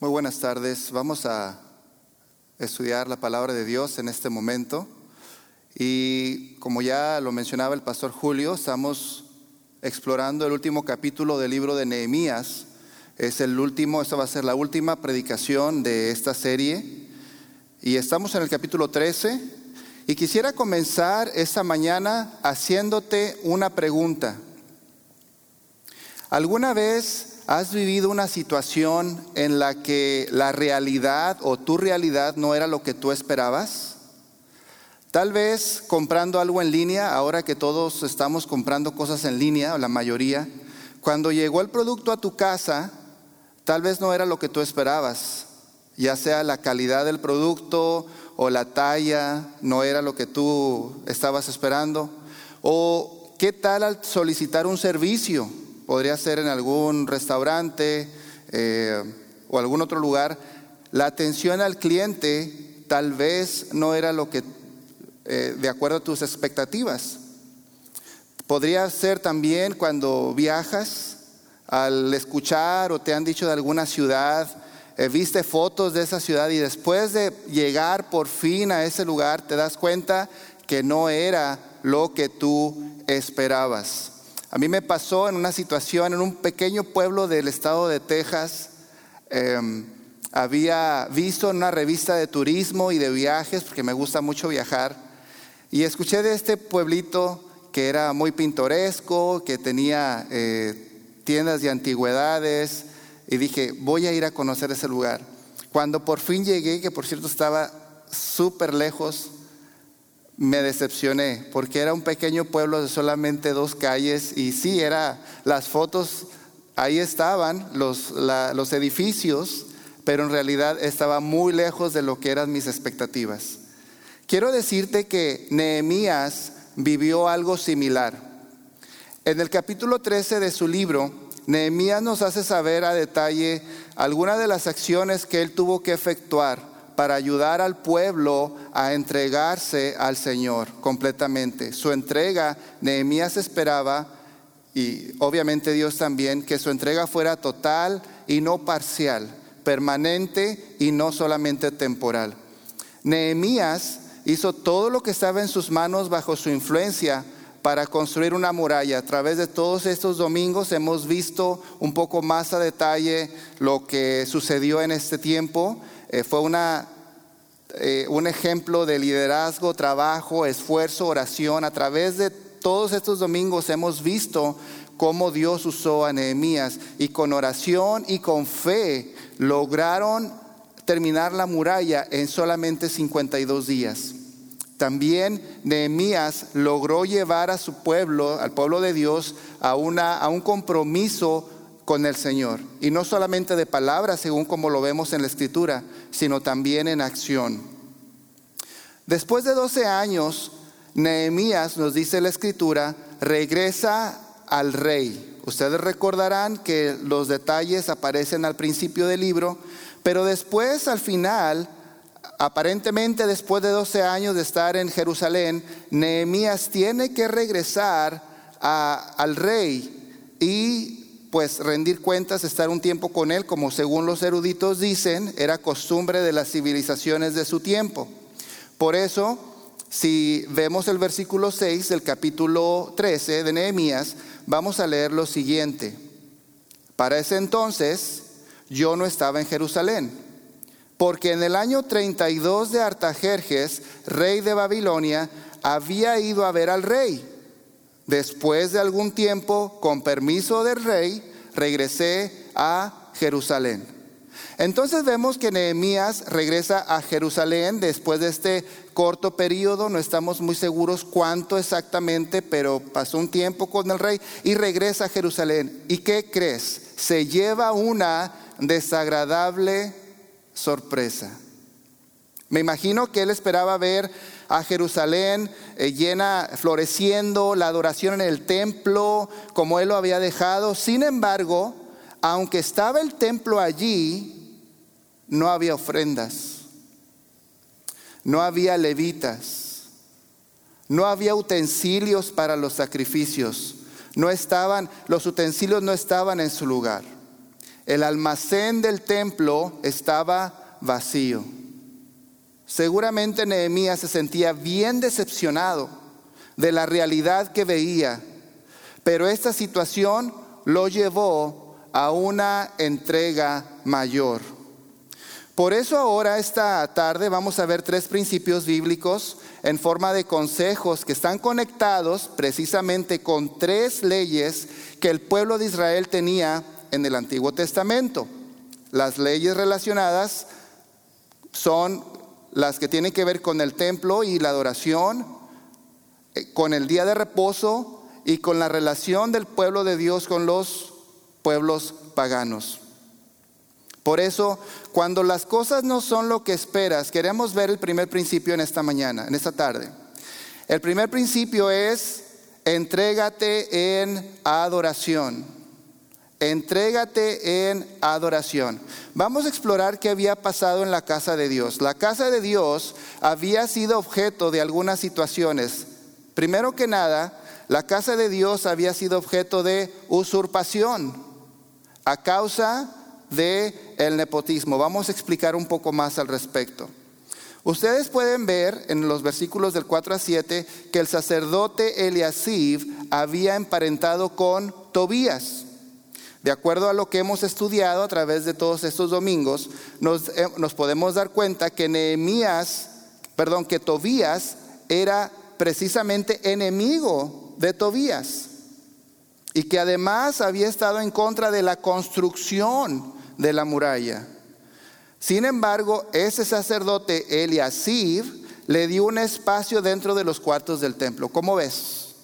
[0.00, 0.92] Muy buenas tardes.
[0.92, 1.58] Vamos a
[2.60, 4.86] estudiar la palabra de Dios en este momento.
[5.74, 9.24] Y como ya lo mencionaba el pastor Julio, estamos
[9.82, 12.66] explorando el último capítulo del libro de Nehemías.
[13.16, 17.08] Es el último, esta va a ser la última predicación de esta serie.
[17.82, 19.42] Y estamos en el capítulo 13.
[20.06, 24.36] Y quisiera comenzar esta mañana haciéndote una pregunta.
[26.30, 32.54] ¿Alguna vez ¿Has vivido una situación en la que la realidad o tu realidad no
[32.54, 33.96] era lo que tú esperabas?
[35.10, 39.88] Tal vez comprando algo en línea, ahora que todos estamos comprando cosas en línea, la
[39.88, 40.46] mayoría,
[41.00, 42.92] cuando llegó el producto a tu casa,
[43.64, 45.46] tal vez no era lo que tú esperabas,
[45.96, 48.04] ya sea la calidad del producto
[48.36, 52.10] o la talla, no era lo que tú estabas esperando.
[52.60, 55.48] O qué tal al solicitar un servicio,
[55.88, 58.06] podría ser en algún restaurante
[58.52, 59.02] eh,
[59.48, 60.36] o algún otro lugar,
[60.90, 64.42] la atención al cliente tal vez no era lo que,
[65.24, 67.16] eh, de acuerdo a tus expectativas.
[68.46, 71.20] Podría ser también cuando viajas,
[71.66, 74.46] al escuchar o te han dicho de alguna ciudad,
[74.98, 79.40] eh, viste fotos de esa ciudad y después de llegar por fin a ese lugar
[79.40, 80.28] te das cuenta
[80.66, 84.17] que no era lo que tú esperabas.
[84.50, 88.70] A mí me pasó en una situación en un pequeño pueblo del estado de Texas.
[89.28, 89.84] Em,
[90.32, 94.96] había visto en una revista de turismo y de viajes, porque me gusta mucho viajar,
[95.70, 102.86] y escuché de este pueblito que era muy pintoresco, que tenía eh, tiendas de antigüedades,
[103.26, 105.20] y dije, voy a ir a conocer ese lugar.
[105.72, 107.70] Cuando por fin llegué, que por cierto estaba
[108.10, 109.30] súper lejos,
[110.38, 115.68] me decepcioné porque era un pequeño pueblo de solamente dos calles y sí, era las
[115.68, 116.28] fotos,
[116.76, 119.66] ahí estaban los, los edificios,
[120.04, 123.58] pero en realidad estaba muy lejos de lo que eran mis expectativas.
[124.26, 128.14] Quiero decirte que Nehemías vivió algo similar.
[129.24, 131.12] En el capítulo 13 de su libro,
[131.46, 133.62] Nehemías nos hace saber a detalle
[133.96, 139.94] algunas de las acciones que él tuvo que efectuar para ayudar al pueblo a entregarse
[140.00, 141.72] al Señor completamente.
[141.72, 144.08] Su entrega, Nehemías esperaba,
[144.74, 149.28] y obviamente Dios también, que su entrega fuera total y no parcial,
[149.62, 152.34] permanente y no solamente temporal.
[153.04, 157.24] Nehemías hizo todo lo que estaba en sus manos bajo su influencia
[157.62, 158.98] para construir una muralla.
[158.98, 164.26] A través de todos estos domingos hemos visto un poco más a detalle lo que
[164.26, 166.88] sucedió en este tiempo eh, fue una,
[167.74, 171.64] eh, un ejemplo de liderazgo, trabajo, esfuerzo, oración.
[171.64, 174.56] A través de todos estos domingos hemos visto
[174.96, 180.32] cómo Dios usó a Nehemías y con oración y con fe lograron
[180.84, 184.14] terminar la muralla en solamente 52 días.
[184.78, 190.40] También Nehemías logró llevar a su pueblo, al pueblo de Dios, a, una, a un
[190.40, 191.48] compromiso
[191.88, 192.60] con el Señor.
[192.82, 197.00] Y no solamente de palabras, según como lo vemos en la Escritura, sino también en
[197.00, 197.62] acción.
[199.06, 200.52] Después de 12 años,
[200.92, 205.38] Nehemías, nos dice la Escritura, regresa al rey.
[205.46, 209.56] Ustedes recordarán que los detalles aparecen al principio del libro,
[210.02, 211.70] pero después, al final,
[212.38, 218.22] aparentemente después de 12 años de estar en Jerusalén, Nehemías tiene que regresar
[218.60, 220.97] al rey y
[221.30, 226.20] pues rendir cuentas, estar un tiempo con él, como según los eruditos dicen, era costumbre
[226.20, 228.08] de las civilizaciones de su tiempo.
[228.78, 229.38] Por eso,
[229.90, 234.16] si vemos el versículo 6 del capítulo 13 de Nehemías,
[234.46, 235.94] vamos a leer lo siguiente.
[236.96, 238.22] Para ese entonces
[238.70, 240.10] yo no estaba en Jerusalén,
[240.96, 245.28] porque en el año 32 de Artajerjes, rey de Babilonia,
[245.62, 247.37] había ido a ver al rey
[248.08, 251.22] Después de algún tiempo, con permiso del rey,
[251.54, 253.84] regresé a Jerusalén.
[254.56, 258.64] Entonces vemos que Nehemías regresa a Jerusalén después de este
[258.94, 264.18] corto periodo, no estamos muy seguros cuánto exactamente, pero pasó un tiempo con el rey
[264.42, 265.84] y regresa a Jerusalén.
[265.86, 266.80] ¿Y qué crees?
[266.96, 269.94] Se lleva una desagradable
[270.54, 271.38] sorpresa.
[272.48, 274.10] Me imagino que él esperaba ver
[274.48, 280.74] a Jerusalén eh, llena, floreciendo, la adoración en el templo, como él lo había dejado.
[280.74, 281.74] Sin embargo,
[282.22, 284.62] aunque estaba el templo allí,
[285.28, 286.62] no había ofrendas,
[288.24, 289.82] no había levitas,
[290.88, 293.74] no había utensilios para los sacrificios,
[294.14, 297.04] no estaban, los utensilios no estaban en su lugar.
[297.86, 301.42] el almacén del templo estaba vacío.
[302.68, 305.88] Seguramente Nehemías se sentía bien decepcionado
[306.58, 308.20] de la realidad que veía,
[309.02, 310.34] pero esta situación
[310.66, 314.42] lo llevó a una entrega mayor.
[315.54, 321.06] Por eso ahora esta tarde vamos a ver tres principios bíblicos en forma de consejos
[321.06, 324.68] que están conectados precisamente con tres leyes
[325.00, 328.28] que el pueblo de Israel tenía en el Antiguo Testamento.
[328.90, 330.48] Las leyes relacionadas
[331.50, 332.17] son
[332.52, 335.26] las que tienen que ver con el templo y la adoración,
[336.34, 340.46] eh, con el día de reposo y con la relación del pueblo de Dios con
[340.46, 340.94] los
[341.42, 342.80] pueblos paganos.
[344.02, 344.58] Por eso,
[344.92, 348.82] cuando las cosas no son lo que esperas, queremos ver el primer principio en esta
[348.82, 349.90] mañana, en esta tarde.
[350.66, 352.24] El primer principio es,
[352.64, 355.57] entrégate en adoración.
[356.40, 358.80] Entrégate en adoración.
[359.14, 361.80] Vamos a explorar qué había pasado en la casa de Dios.
[361.80, 365.86] La casa de Dios había sido objeto de algunas situaciones.
[366.34, 367.36] Primero que nada,
[367.66, 371.26] la casa de Dios había sido objeto de usurpación
[372.04, 372.88] a causa
[373.30, 374.78] de el nepotismo.
[374.78, 376.88] Vamos a explicar un poco más al respecto.
[377.64, 383.56] Ustedes pueden ver en los versículos del 4 a 7 que el sacerdote Eliasib había
[383.56, 385.64] emparentado con Tobías.
[386.48, 389.68] De acuerdo a lo que hemos estudiado a través de todos estos domingos,
[390.00, 392.88] nos, eh, nos podemos dar cuenta que Nehemías,
[393.36, 394.56] perdón, que Tobías
[394.88, 398.46] era precisamente enemigo de Tobías
[399.52, 404.26] y que además había estado en contra de la construcción de la muralla.
[405.20, 408.24] Sin embargo, ese sacerdote Eliasib
[408.66, 411.28] le dio un espacio dentro de los cuartos del templo.
[411.28, 412.14] ¿Cómo ves?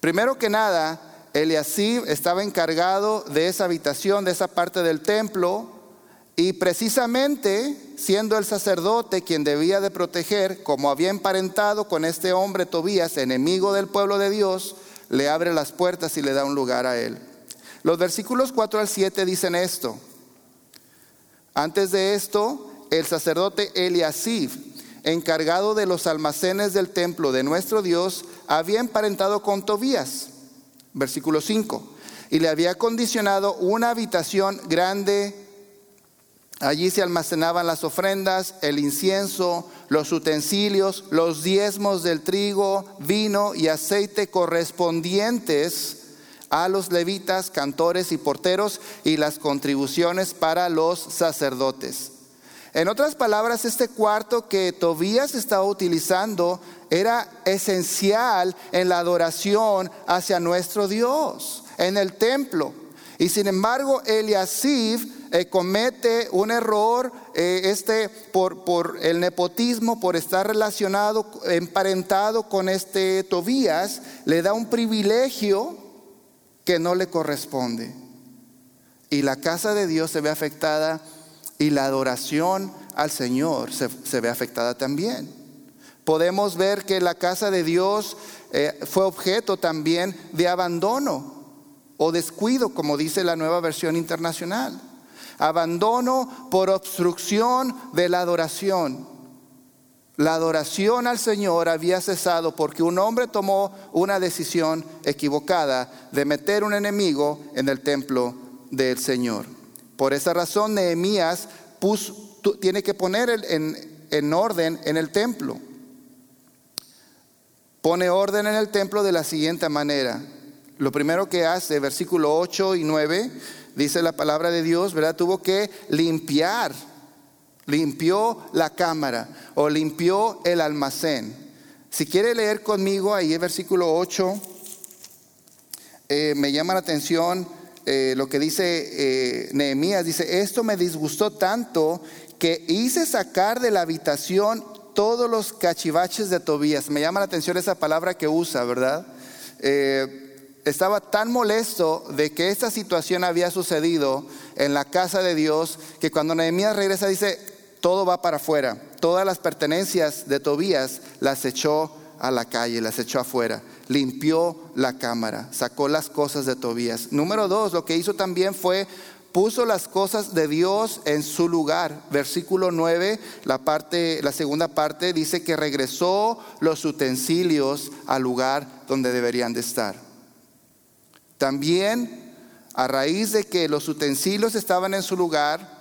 [0.00, 5.68] Primero que nada, Eliasib estaba encargado de esa habitación, de esa parte del templo,
[6.36, 12.64] y precisamente siendo el sacerdote quien debía de proteger, como había emparentado con este hombre
[12.64, 14.76] Tobías, enemigo del pueblo de Dios,
[15.10, 17.18] le abre las puertas y le da un lugar a él.
[17.82, 19.98] Los versículos 4 al 7 dicen esto.
[21.54, 24.50] Antes de esto, el sacerdote Eliasib,
[25.02, 30.28] encargado de los almacenes del templo de nuestro Dios, había emparentado con Tobías
[30.92, 31.96] versículo 5.
[32.30, 35.34] Y le había condicionado una habitación grande.
[36.60, 43.68] Allí se almacenaban las ofrendas, el incienso, los utensilios, los diezmos del trigo, vino y
[43.68, 45.98] aceite correspondientes
[46.50, 52.17] a los levitas, cantores y porteros y las contribuciones para los sacerdotes.
[52.74, 56.60] En otras palabras, este cuarto que Tobías estaba utilizando
[56.90, 62.72] era esencial en la adoración hacia nuestro Dios, en el templo.
[63.18, 65.00] Y sin embargo, Eliasib
[65.32, 72.68] eh, comete un error eh, este, por, por, el nepotismo, por estar relacionado, emparentado con
[72.68, 75.76] este Tobías, le da un privilegio
[76.64, 77.92] que no le corresponde.
[79.10, 81.00] Y la casa de Dios se ve afectada
[81.58, 85.38] y la adoración al Señor se ve afectada también
[86.08, 88.16] podemos ver que la casa de Dios
[88.50, 91.44] eh, fue objeto también de abandono
[91.98, 94.80] o descuido, como dice la nueva versión internacional.
[95.36, 99.06] Abandono por obstrucción de la adoración.
[100.16, 106.64] La adoración al Señor había cesado porque un hombre tomó una decisión equivocada de meter
[106.64, 108.34] un enemigo en el templo
[108.70, 109.57] del Señor.
[109.98, 111.48] Por esa razón Nehemías
[112.62, 115.60] tiene que poner en orden en el templo
[117.88, 120.20] pone orden en el templo de la siguiente manera.
[120.78, 123.30] Lo primero que hace, versículo 8 y 9,
[123.76, 125.16] dice la palabra de Dios, ¿verdad?
[125.16, 126.72] Tuvo que limpiar,
[127.66, 131.34] limpió la cámara o limpió el almacén.
[131.88, 134.38] Si quiere leer conmigo ahí el versículo 8,
[136.10, 137.48] eh, me llama la atención
[137.90, 142.02] eh, lo que dice eh, Nehemías, dice, esto me disgustó tanto
[142.38, 146.90] que hice sacar de la habitación todos los cachivaches de Tobías.
[146.90, 149.06] Me llama la atención esa palabra que usa, ¿verdad?
[149.60, 154.26] Eh, estaba tan molesto de que esta situación había sucedido
[154.56, 157.40] en la casa de Dios que cuando Nehemías regresa dice,
[157.80, 158.76] todo va para afuera.
[159.00, 163.62] Todas las pertenencias de Tobías las echó a la calle, las echó afuera.
[163.88, 167.10] Limpió la cámara, sacó las cosas de Tobías.
[167.10, 168.86] Número dos, lo que hizo también fue
[169.32, 172.02] puso las cosas de Dios en su lugar.
[172.10, 179.12] Versículo 9, la parte la segunda parte dice que regresó los utensilios al lugar donde
[179.12, 179.94] deberían de estar.
[181.36, 182.34] También
[182.74, 185.78] a raíz de que los utensilios estaban en su lugar,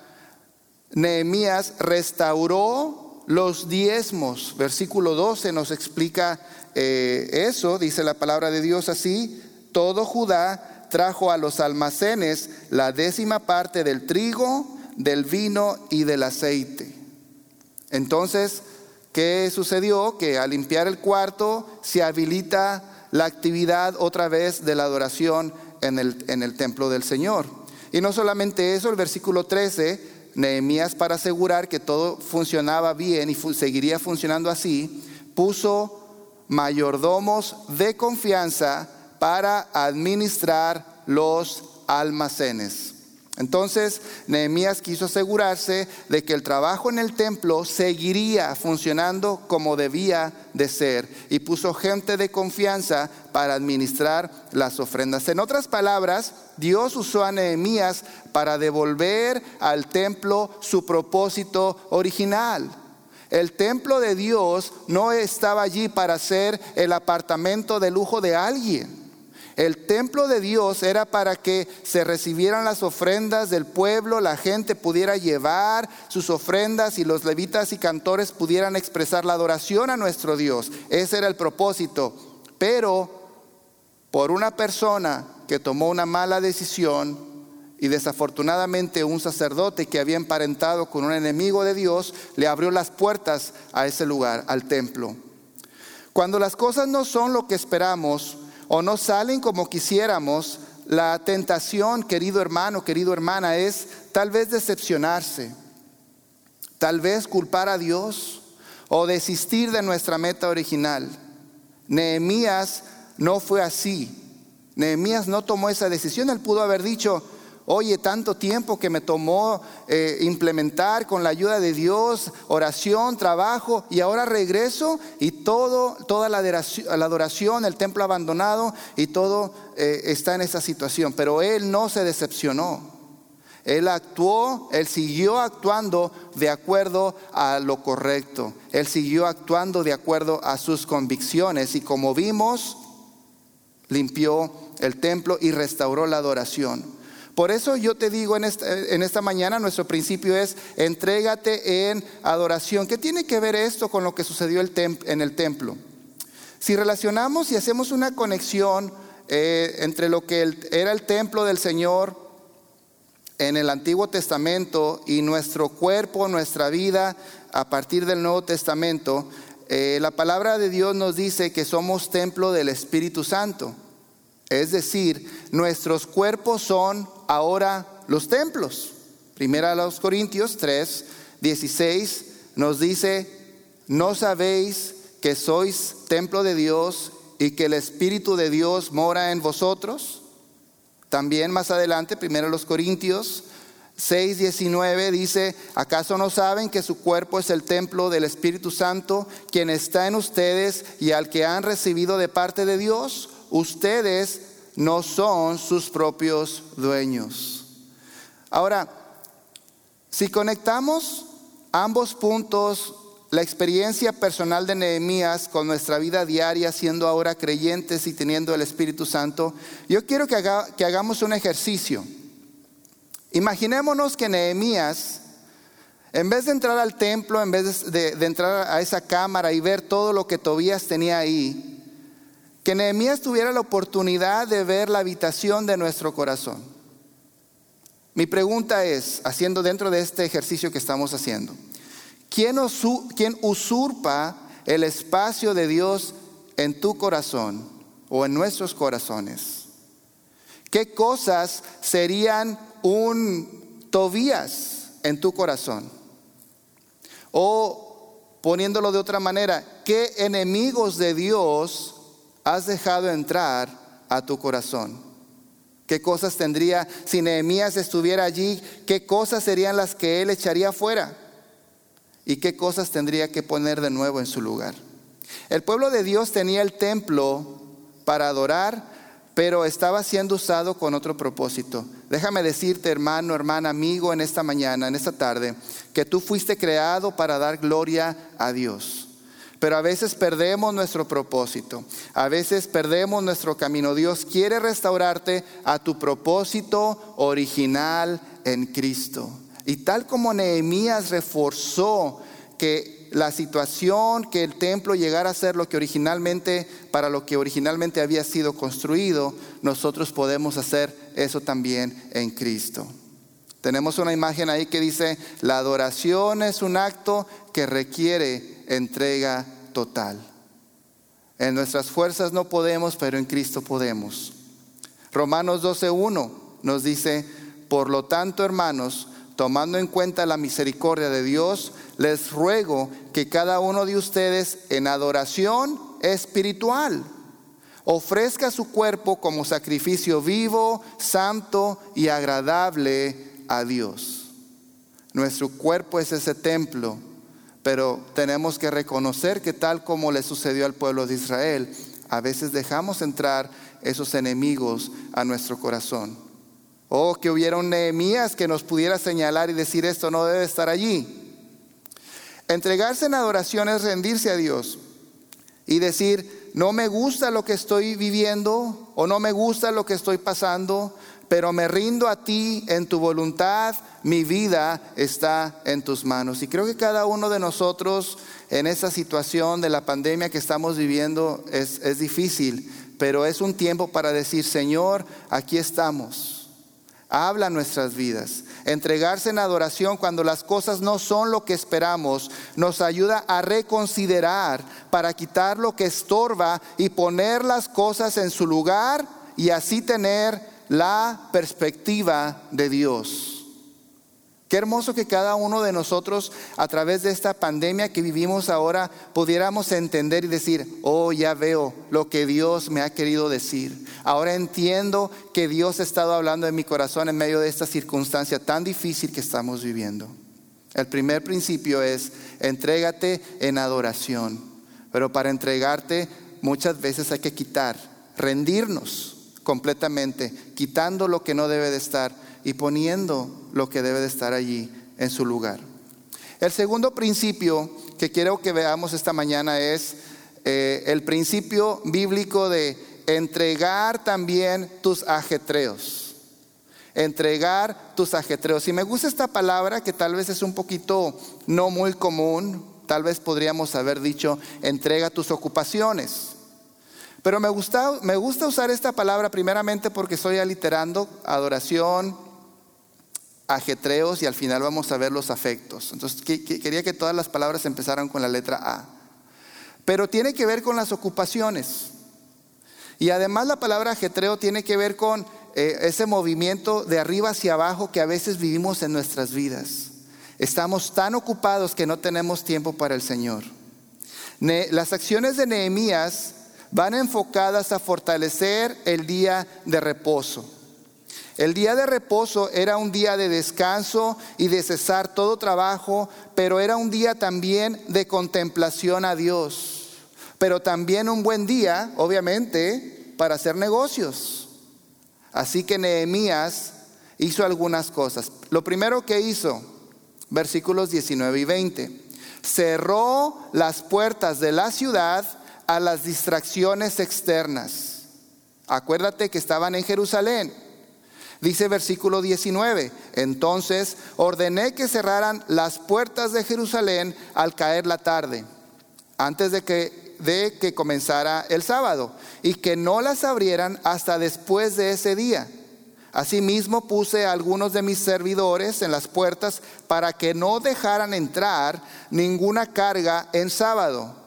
[0.94, 4.56] Nehemías restauró los diezmos.
[4.58, 6.40] Versículo 12 nos explica
[6.76, 12.92] eh, eso, dice la palabra de Dios así, todo Judá trajo a los almacenes la
[12.92, 16.94] décima parte del trigo, del vino y del aceite.
[17.90, 18.62] Entonces,
[19.14, 20.18] ¿qué sucedió?
[20.18, 26.00] Que al limpiar el cuarto se habilita la actividad otra vez de la adoración en
[26.00, 27.46] el, en el templo del Señor.
[27.92, 33.36] Y no solamente eso, el versículo 13, Nehemías para asegurar que todo funcionaba bien y
[33.36, 36.07] seguiría funcionando así, puso
[36.48, 38.89] mayordomos de confianza
[39.20, 42.94] para administrar los almacenes.
[43.38, 50.34] Entonces, Nehemías quiso asegurarse de que el trabajo en el templo seguiría funcionando como debía
[50.54, 55.30] de ser y puso gente de confianza para administrar las ofrendas.
[55.30, 62.72] En otras palabras, Dios usó a Nehemías para devolver al templo su propósito original.
[63.30, 69.08] El templo de Dios no estaba allí para ser el apartamento de lujo de alguien.
[69.58, 74.76] El templo de Dios era para que se recibieran las ofrendas del pueblo, la gente
[74.76, 80.38] pudiera llevar sus ofrendas y los levitas y cantores pudieran expresar la adoración a nuestro
[80.38, 80.72] Dios.
[80.90, 82.14] Ese era el propósito.
[82.60, 83.10] Pero
[84.12, 87.37] por una persona que tomó una mala decisión
[87.80, 92.90] y desafortunadamente un sacerdote que había emparentado con un enemigo de Dios le abrió las
[92.90, 95.16] puertas a ese lugar, al templo.
[96.14, 102.04] Cuando las cosas no son lo que esperamos, o no salen como quisiéramos, la tentación,
[102.04, 105.54] querido hermano, querido hermana, es tal vez decepcionarse,
[106.78, 108.42] tal vez culpar a Dios
[108.90, 111.10] o desistir de nuestra meta original.
[111.88, 112.84] Nehemías
[113.18, 114.24] no fue así.
[114.76, 116.30] Nehemías no tomó esa decisión.
[116.30, 117.24] Él pudo haber dicho,
[117.70, 123.84] Oye, tanto tiempo que me tomó eh, implementar con la ayuda de Dios, oración, trabajo,
[123.90, 130.36] y ahora regreso y todo, toda la adoración, el templo abandonado y todo eh, está
[130.36, 131.12] en esa situación.
[131.12, 132.82] Pero él no se decepcionó.
[133.66, 138.54] Él actuó, él siguió actuando de acuerdo a lo correcto.
[138.72, 142.78] Él siguió actuando de acuerdo a sus convicciones y como vimos,
[143.90, 146.97] limpió el templo y restauró la adoración.
[147.38, 152.88] Por eso yo te digo en esta, mañana, nuestro principio es, entrégate en adoración.
[152.88, 155.77] ¿Qué tiene que ver esto con lo que sucedió en el templo?
[156.58, 158.91] Si relacionamos y hacemos una conexión
[159.27, 162.17] eh, entre lo que era el templo del Señor
[163.38, 167.15] en el Antiguo Testamento y nuestro cuerpo, nuestra vida
[167.53, 169.29] a partir del Nuevo Testamento,
[169.70, 173.75] eh, la palabra de Dios nos dice que somos templo del Espíritu Santo.
[174.50, 178.92] Es decir, nuestros cuerpos son ahora los templos.
[179.36, 181.06] Primera a los Corintios 3,
[181.42, 183.30] 16 nos dice,
[183.88, 189.42] ¿no sabéis que sois templo de Dios y que el Espíritu de Dios mora en
[189.42, 190.24] vosotros?
[191.10, 193.44] También más adelante, primero los Corintios
[193.98, 199.28] 6, 19 dice, ¿acaso no saben que su cuerpo es el templo del Espíritu Santo,
[199.52, 203.30] quien está en ustedes y al que han recibido de parte de Dios?
[203.50, 204.42] Ustedes
[204.78, 207.66] no son sus propios dueños.
[208.52, 208.88] Ahora,
[210.10, 211.26] si conectamos
[211.72, 212.94] ambos puntos,
[213.32, 218.62] la experiencia personal de Nehemías con nuestra vida diaria, siendo ahora creyentes y teniendo el
[218.62, 219.54] Espíritu Santo,
[219.90, 222.06] yo quiero que, hagamos un ejercicio.
[223.32, 225.22] Imaginémonos que Nehemías,
[226.14, 229.60] en vez de entrar al templo, en vez de, de entrar a esa cámara y
[229.60, 231.77] ver todo lo que Tobías tenía ahí,
[232.68, 236.62] que Nehemías tuviera la oportunidad de ver la habitación de nuestro corazón.
[238.14, 241.56] Mi pregunta es, haciendo dentro de este ejercicio que estamos haciendo,
[242.30, 242.58] ¿quién,
[243.42, 246.14] usurpa el espacio de Dios
[246.58, 247.70] en tu corazón
[248.10, 249.68] o en nuestros corazones?
[250.70, 255.90] ¿Qué cosas serían un Tobías en tu corazón?
[257.32, 261.94] O poniéndolo de otra manera, ¿qué enemigos de Dios
[262.48, 263.68] has dejado entrar
[264.08, 264.98] a tu corazón?
[265.86, 268.62] ¿Qué cosas tendría si Nehemías estuviera allí?
[268.86, 271.16] ¿Qué cosas serían las que él echaría fuera?
[272.25, 274.75] ¿Y qué cosas tendría que poner de nuevo en su lugar?
[275.50, 277.62] El pueblo de Dios tenía el templo
[278.06, 278.82] para adorar,
[279.34, 281.86] pero estaba siendo usado con otro propósito.
[282.10, 285.54] Déjame decirte, hermano, hermana, amigo, en esta mañana, en esta tarde,
[285.94, 289.07] que tú fuiste creado para dar gloria a Dios.
[289.60, 291.84] Pero a veces perdemos nuestro propósito,
[292.14, 293.96] a veces perdemos nuestro camino.
[293.96, 299.30] Dios quiere restaurarte a tu propósito original en Cristo.
[299.66, 302.22] Y tal como Nehemías reforzó
[302.58, 307.38] que la situación, que el templo llegara a ser lo que originalmente, para lo que
[307.38, 312.88] originalmente había sido construido, nosotros podemos hacer eso también en Cristo.
[313.62, 320.20] Tenemos una imagen ahí que dice, la adoración es un acto que requiere entrega total.
[321.40, 324.34] En nuestras fuerzas no podemos, pero en Cristo podemos.
[325.12, 326.32] Romanos 12.1
[326.64, 327.26] nos dice,
[327.70, 333.60] por lo tanto, hermanos, tomando en cuenta la misericordia de Dios, les ruego que cada
[333.60, 337.04] uno de ustedes en adoración espiritual
[337.86, 344.32] ofrezca su cuerpo como sacrificio vivo, santo y agradable a Dios.
[345.14, 346.98] Nuestro cuerpo es ese templo,
[347.68, 351.70] pero tenemos que reconocer que tal como le sucedió al pueblo de Israel,
[352.08, 353.50] a veces dejamos entrar
[353.82, 356.18] esos enemigos a nuestro corazón.
[356.88, 360.70] O que hubiera un Nehemías que nos pudiera señalar y decir esto no debe estar
[360.70, 361.36] allí.
[362.48, 364.80] Entregarse en adoración es rendirse a Dios
[365.66, 369.96] y decir, no me gusta lo que estoy viviendo o no me gusta lo que
[369.96, 370.96] estoy pasando,
[371.28, 376.42] pero me rindo a ti en tu voluntad, mi vida está en tus manos.
[376.42, 378.18] Y creo que cada uno de nosotros
[378.50, 383.54] en esta situación de la pandemia que estamos viviendo es, es difícil, pero es un
[383.54, 386.38] tiempo para decir, Señor, aquí estamos.
[387.10, 388.44] Habla nuestras vidas.
[388.66, 394.62] Entregarse en adoración cuando las cosas no son lo que esperamos nos ayuda a reconsiderar
[394.90, 399.08] para quitar lo que estorba y poner las cosas en su lugar
[399.38, 403.38] y así tener la perspectiva de Dios.
[404.48, 408.90] Qué hermoso que cada uno de nosotros a través de esta pandemia que vivimos ahora
[409.14, 413.86] pudiéramos entender y decir, oh, ya veo lo que Dios me ha querido decir.
[414.06, 418.40] Ahora entiendo que Dios ha estado hablando en mi corazón en medio de esta circunstancia
[418.40, 420.08] tan difícil que estamos viviendo.
[420.74, 424.42] El primer principio es, entrégate en adoración.
[424.94, 426.08] Pero para entregarte
[426.41, 427.76] muchas veces hay que quitar,
[428.15, 429.16] rendirnos
[429.48, 434.34] completamente, quitando lo que no debe de estar y poniendo lo que debe de estar
[434.34, 435.62] allí en su lugar.
[436.42, 439.96] El segundo principio que quiero que veamos esta mañana es
[440.44, 446.16] eh, el principio bíblico de entregar también tus ajetreos.
[446.94, 448.68] Entregar tus ajetreos.
[448.68, 453.04] Y me gusta esta palabra que tal vez es un poquito no muy común, tal
[453.04, 456.37] vez podríamos haber dicho entrega tus ocupaciones.
[457.23, 457.91] Pero me gusta,
[458.47, 462.17] usar esta palabra primeramente porque estoy aliterando adoración,
[463.47, 465.91] ajetreos y al final vamos a ver los afectos.
[465.93, 468.86] Entonces quería que todas las palabras empezaran con la letra A.
[469.86, 471.91] Pero tiene que ver con las ocupaciones.
[472.99, 475.25] Y además la palabra ajetreo tiene que ver con
[475.56, 479.91] eh, ese movimiento de arriba hacia abajo que a veces vivimos en nuestras vidas.
[480.39, 483.43] Estamos tan ocupados que no tenemos tiempo para el Señor.
[484.39, 486.36] las acciones de Nehemías
[486.71, 490.45] van enfocadas a fortalecer el día de reposo.
[491.38, 496.60] El día de reposo era un día de descanso y de cesar todo trabajo, pero
[496.60, 499.89] era un día también de contemplación a Dios.
[500.39, 504.49] Pero también un buen día, obviamente, para hacer negocios.
[505.32, 506.73] Así que Nehemías
[507.19, 508.32] hizo algunas cosas.
[508.49, 509.62] Lo primero que hizo,
[510.32, 512.01] versículos 19 y 20,
[512.41, 515.37] cerró las puertas de la ciudad
[515.67, 518.03] a las distracciones externas.
[518.67, 520.53] Acuérdate que estaban en Jerusalén.
[521.41, 528.43] Dice versículo 19, entonces ordené que cerraran las puertas de Jerusalén al caer la tarde,
[529.17, 534.77] antes de que, de que comenzara el sábado, y que no las abrieran hasta después
[534.77, 535.47] de ese día.
[536.12, 541.80] Asimismo puse a algunos de mis servidores en las puertas para que no dejaran entrar
[542.10, 544.27] ninguna carga en sábado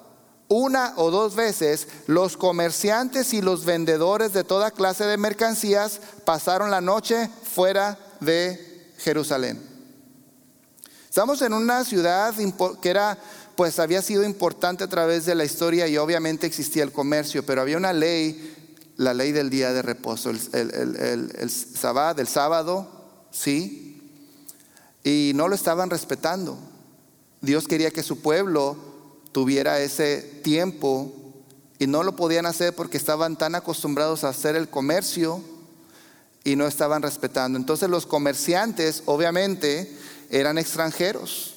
[0.50, 6.72] una o dos veces los comerciantes y los vendedores de toda clase de mercancías pasaron
[6.72, 9.62] la noche fuera de Jerusalén.
[11.08, 12.34] Estamos en una ciudad
[12.82, 13.16] que era,
[13.54, 17.60] pues había sido importante a través de la historia y obviamente existía el comercio, pero
[17.62, 22.88] había una ley, la ley del día de reposo, el, el, el sábado,
[23.30, 24.02] sí,
[25.04, 26.58] y no lo estaban respetando.
[27.40, 28.89] Dios quería que su pueblo
[29.32, 31.12] tuviera ese tiempo
[31.78, 35.42] y no lo podían hacer porque estaban tan acostumbrados a hacer el comercio
[36.44, 37.58] y no estaban respetando.
[37.58, 39.96] Entonces los comerciantes obviamente
[40.30, 41.54] eran extranjeros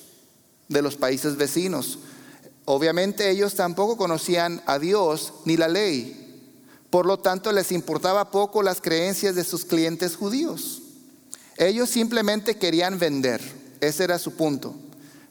[0.70, 2.00] de los países vecinos.
[2.66, 6.20] Obviamente ellos tampoco conocían a Dios ni la ley.
[6.90, 10.84] Por lo tanto, les importaba poco las creencias de sus clientes judíos.
[11.58, 13.42] Ellos simplemente querían vender.
[13.82, 14.76] Ese era su punto.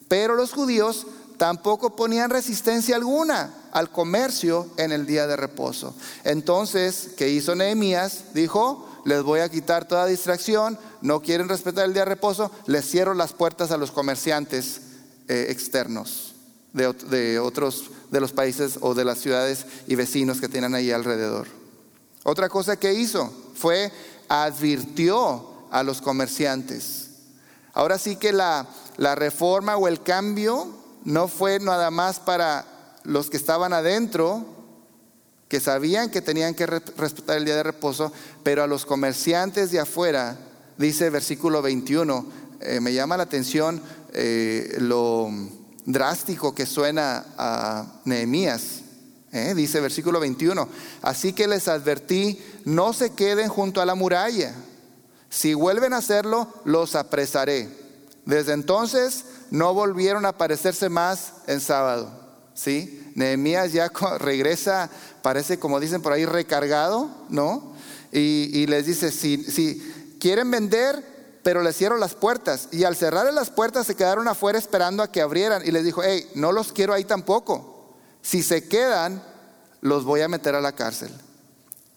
[0.09, 1.07] Pero los judíos
[1.42, 5.92] tampoco ponían resistencia alguna al comercio en el día de reposo.
[6.22, 8.26] Entonces, ¿qué hizo Nehemías?
[8.33, 12.88] Dijo, les voy a quitar toda distracción, no quieren respetar el día de reposo, les
[12.88, 14.83] cierro las puertas a los comerciantes
[15.26, 16.37] eh, externos
[16.74, 21.48] de, otros de los países o de las ciudades y vecinos que tienen ahí alrededor.
[22.22, 23.90] Otra cosa que hizo fue
[24.28, 27.09] advirtió a los comerciantes.
[27.72, 32.64] Ahora sí que la, la reforma o el cambio no fue nada más para
[33.04, 34.44] los que estaban adentro,
[35.48, 38.12] que sabían que tenían que respetar el día de reposo,
[38.42, 40.38] pero a los comerciantes de afuera,
[40.78, 42.26] dice versículo 21,
[42.60, 45.30] eh, me llama la atención eh, lo
[45.84, 48.80] drástico que suena a Nehemías.
[49.32, 50.68] Eh, dice versículo 21,
[51.00, 54.54] así que les advertí, no se queden junto a la muralla.
[55.30, 57.82] Si vuelven a hacerlo, los apresaré.
[58.24, 62.20] Desde entonces no volvieron a aparecerse más en sábado.
[62.54, 63.12] ¿Sí?
[63.14, 64.90] Nehemías ya regresa,
[65.22, 67.72] parece como dicen por ahí, recargado, ¿no?
[68.12, 72.68] Y, les dice, si, si quieren vender, pero les cierro las puertas.
[72.70, 75.62] Y al cerrar las puertas se quedaron afuera esperando a que abrieran.
[75.64, 77.94] Y les dijo, hey, no los quiero ahí tampoco.
[78.20, 79.22] Si se quedan,
[79.80, 81.11] los voy a meter a la cárcel.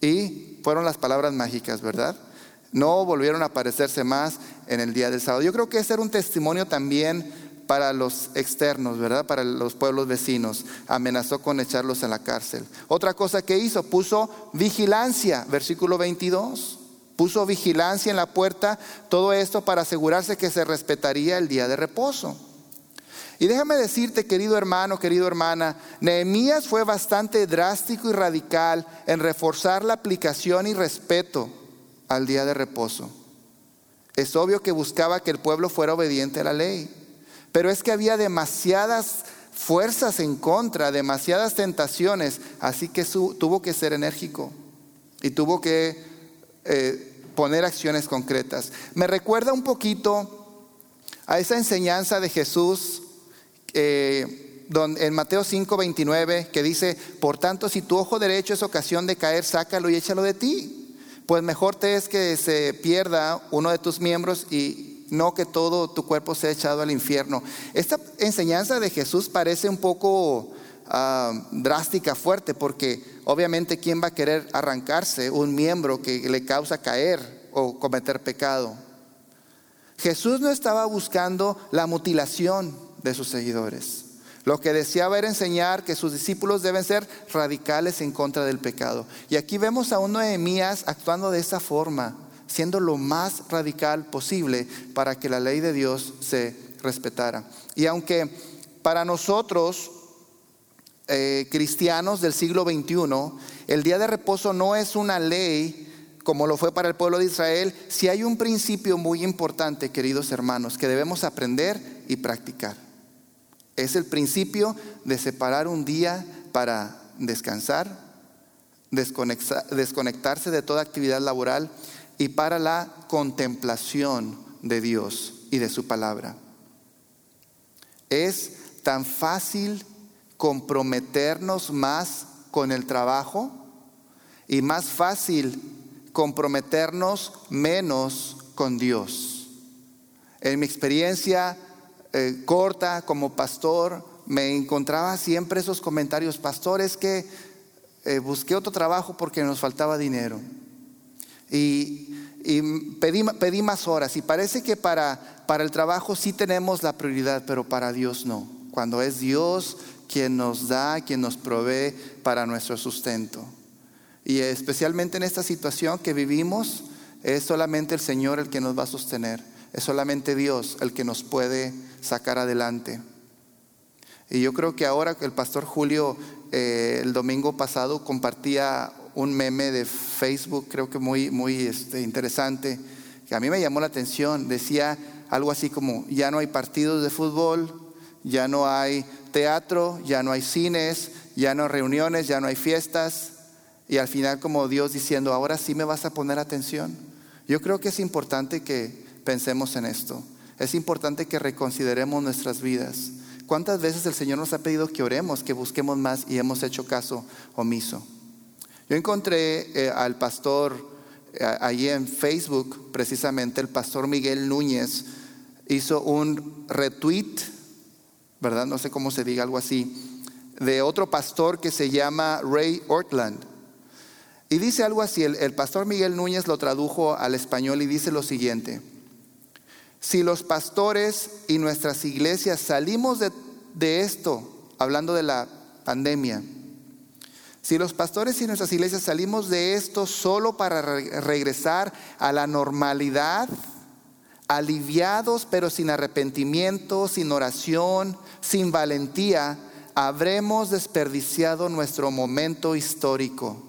[0.00, 2.16] Y fueron las palabras mágicas, ¿verdad?
[2.72, 5.42] No volvieron a aparecerse más en el día del sábado.
[5.42, 7.32] Yo creo que ese era un testimonio también
[7.66, 9.26] para los externos, ¿verdad?
[9.26, 10.64] Para los pueblos vecinos.
[10.86, 12.64] Amenazó con echarlos en la cárcel.
[12.88, 16.80] Otra cosa que hizo, puso vigilancia, versículo 22.
[17.16, 21.76] Puso vigilancia en la puerta, todo esto para asegurarse que se respetaría el día de
[21.76, 22.36] reposo.
[23.38, 29.84] Y déjame decirte, querido hermano, querido hermana, Nehemías fue bastante drástico y radical en reforzar
[29.84, 31.48] la aplicación y respeto
[32.08, 33.10] al día de reposo.
[34.16, 36.90] Es obvio que buscaba que el pueblo fuera obediente a la ley.
[37.52, 43.92] Pero es que había demasiadas fuerzas en contra, demasiadas tentaciones, así que tuvo que ser
[43.92, 44.52] enérgico
[45.22, 45.96] y tuvo que
[46.64, 48.72] eh, poner acciones concretas.
[48.94, 50.46] Me recuerda un poquito
[51.26, 53.02] a esa enseñanza de Jesús
[53.72, 54.64] eh,
[54.98, 59.16] en Mateo 5, 29, que dice, por tanto, si tu ojo derecho es ocasión de
[59.16, 60.85] caer, sácalo y échalo de ti.
[61.26, 65.88] Pues mejor te es que se pierda uno de tus miembros y no que todo
[65.88, 67.42] tu cuerpo sea echado al infierno.
[67.74, 70.52] Esta enseñanza de Jesús parece un poco
[70.86, 76.78] ah, drástica, fuerte, porque obviamente ¿quién va a querer arrancarse un miembro que le causa
[76.78, 78.76] caer o cometer pecado?
[79.98, 84.05] Jesús no estaba buscando la mutilación de sus seguidores.
[84.46, 89.04] Lo que deseaba era enseñar que sus discípulos deben ser radicales en contra del pecado.
[89.28, 94.68] Y aquí vemos a un Nehemías actuando de esa forma siendo lo más radical posible
[94.94, 97.44] para que la ley de Dios se respetara.
[97.74, 98.30] Y aunque
[98.82, 99.90] para nosotros,
[101.08, 103.32] eh, cristianos del siglo XXI,
[103.66, 105.82] el día de reposo no es una ley
[106.22, 110.32] como lo fue para el pueblo de Israel, si hay un principio muy importante, queridos
[110.32, 112.85] hermanos, que debemos aprender y practicar.
[113.76, 117.98] Es el principio de separar un día para descansar,
[118.90, 121.70] desconectarse de toda actividad laboral
[122.18, 126.36] y para la contemplación de Dios y de su palabra.
[128.08, 129.84] Es tan fácil
[130.36, 133.50] comprometernos más con el trabajo
[134.48, 135.60] y más fácil
[136.12, 139.48] comprometernos menos con Dios.
[140.40, 141.58] En mi experiencia
[142.18, 147.26] eh, corta como pastor, me encontraba siempre esos comentarios, pastores que
[148.06, 150.40] eh, busqué otro trabajo porque nos faltaba dinero.
[151.50, 152.14] Y,
[153.00, 157.44] pedí, pedí, más horas y parece que para, para el trabajo sí tenemos la prioridad,
[157.46, 158.50] pero para Dios no.
[158.70, 159.76] Cuando es Dios
[160.08, 163.44] quien nos da, quien nos provee para nuestro sustento.
[164.24, 166.84] Y especialmente en esta situación que vivimos,
[167.22, 169.55] es solamente el Señor el que nos va a sostener.
[169.76, 173.00] Es solamente Dios el que nos puede sacar adelante.
[174.30, 176.16] Y yo creo que ahora el pastor Julio
[176.50, 182.78] eh, el domingo pasado compartía un meme de Facebook, creo que muy, muy este, interesante,
[183.28, 184.48] que a mí me llamó la atención.
[184.48, 184.96] Decía
[185.28, 187.92] algo así como, ya no hay partidos de fútbol,
[188.24, 192.56] ya no hay teatro, ya no hay cines, ya no hay reuniones, ya no hay
[192.56, 193.32] fiestas.
[193.88, 196.96] Y al final como Dios diciendo, ahora sí me vas a poner atención.
[197.46, 200.22] Yo creo que es importante que pensemos en esto.
[200.58, 203.10] Es importante que reconsideremos nuestras vidas
[203.46, 206.84] ¿Cuántas veces el Señor nos ha pedido que oremos, que busquemos más y hemos hecho
[206.84, 208.04] caso omiso?
[208.88, 210.76] Yo encontré eh, al pastor
[211.32, 215.04] eh, allí en Facebook, precisamente el pastor Miguel Núñez,
[215.68, 217.36] hizo un retweet,
[218.40, 218.66] ¿verdad?
[218.66, 219.94] No sé cómo se diga algo así,
[220.58, 223.38] de otro pastor que se llama Ray Ortland.
[224.48, 228.24] Y dice algo así, el, pastor Miguel Núñez lo tradujo al español y dice lo
[228.24, 228.80] siguiente,
[230.00, 235.48] si los pastores y nuestras iglesias salimos de, esto, hablando de la
[235.84, 236.42] pandemia,
[237.62, 243.48] si los pastores y nuestras iglesias salimos de esto solo para regresar a la normalidad,
[244.46, 249.58] aliviados pero sin arrepentimiento, sin oración, sin valentía,
[249.96, 253.62] habremos desperdiciado nuestro momento histórico.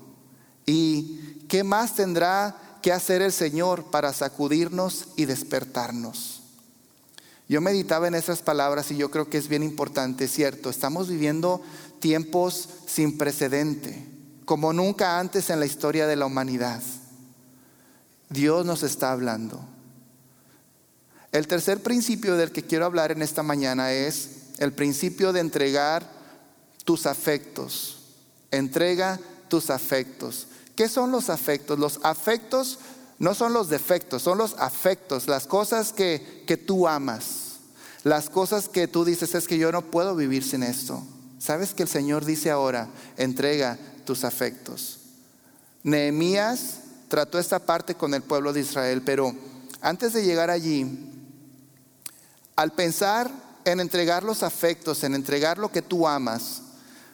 [0.66, 6.42] ¿Y qué más tendrá que hacer el Señor para sacudirnos y despertarnos?
[7.50, 11.62] Yo meditaba en esas palabras y yo creo que es bien importante, cierto, estamos viviendo
[12.00, 14.06] tiempos sin precedente,
[14.46, 16.82] como nunca antes en la historia de la humanidad.
[18.30, 19.64] Dios nos está hablando.
[21.32, 26.10] El tercer principio del que quiero hablar en esta mañana es el principio de entregar
[26.84, 28.00] tus afectos.
[28.52, 30.48] Entrega tus afectos.
[30.78, 31.80] ¿Qué son los afectos?
[31.80, 32.78] Los afectos
[33.18, 37.56] no son los defectos, son los afectos, las cosas que, que tú amas,
[38.04, 41.04] las cosas que tú dices es que yo no puedo vivir sin esto.
[41.40, 45.00] ¿Sabes que el Señor dice ahora, entrega tus afectos?
[45.82, 49.34] Nehemías trató esta parte con el pueblo de Israel, pero
[49.82, 51.12] antes de llegar allí,
[52.56, 53.32] al pensar
[53.66, 56.62] en entregar los afectos, en entregar lo que tú amas,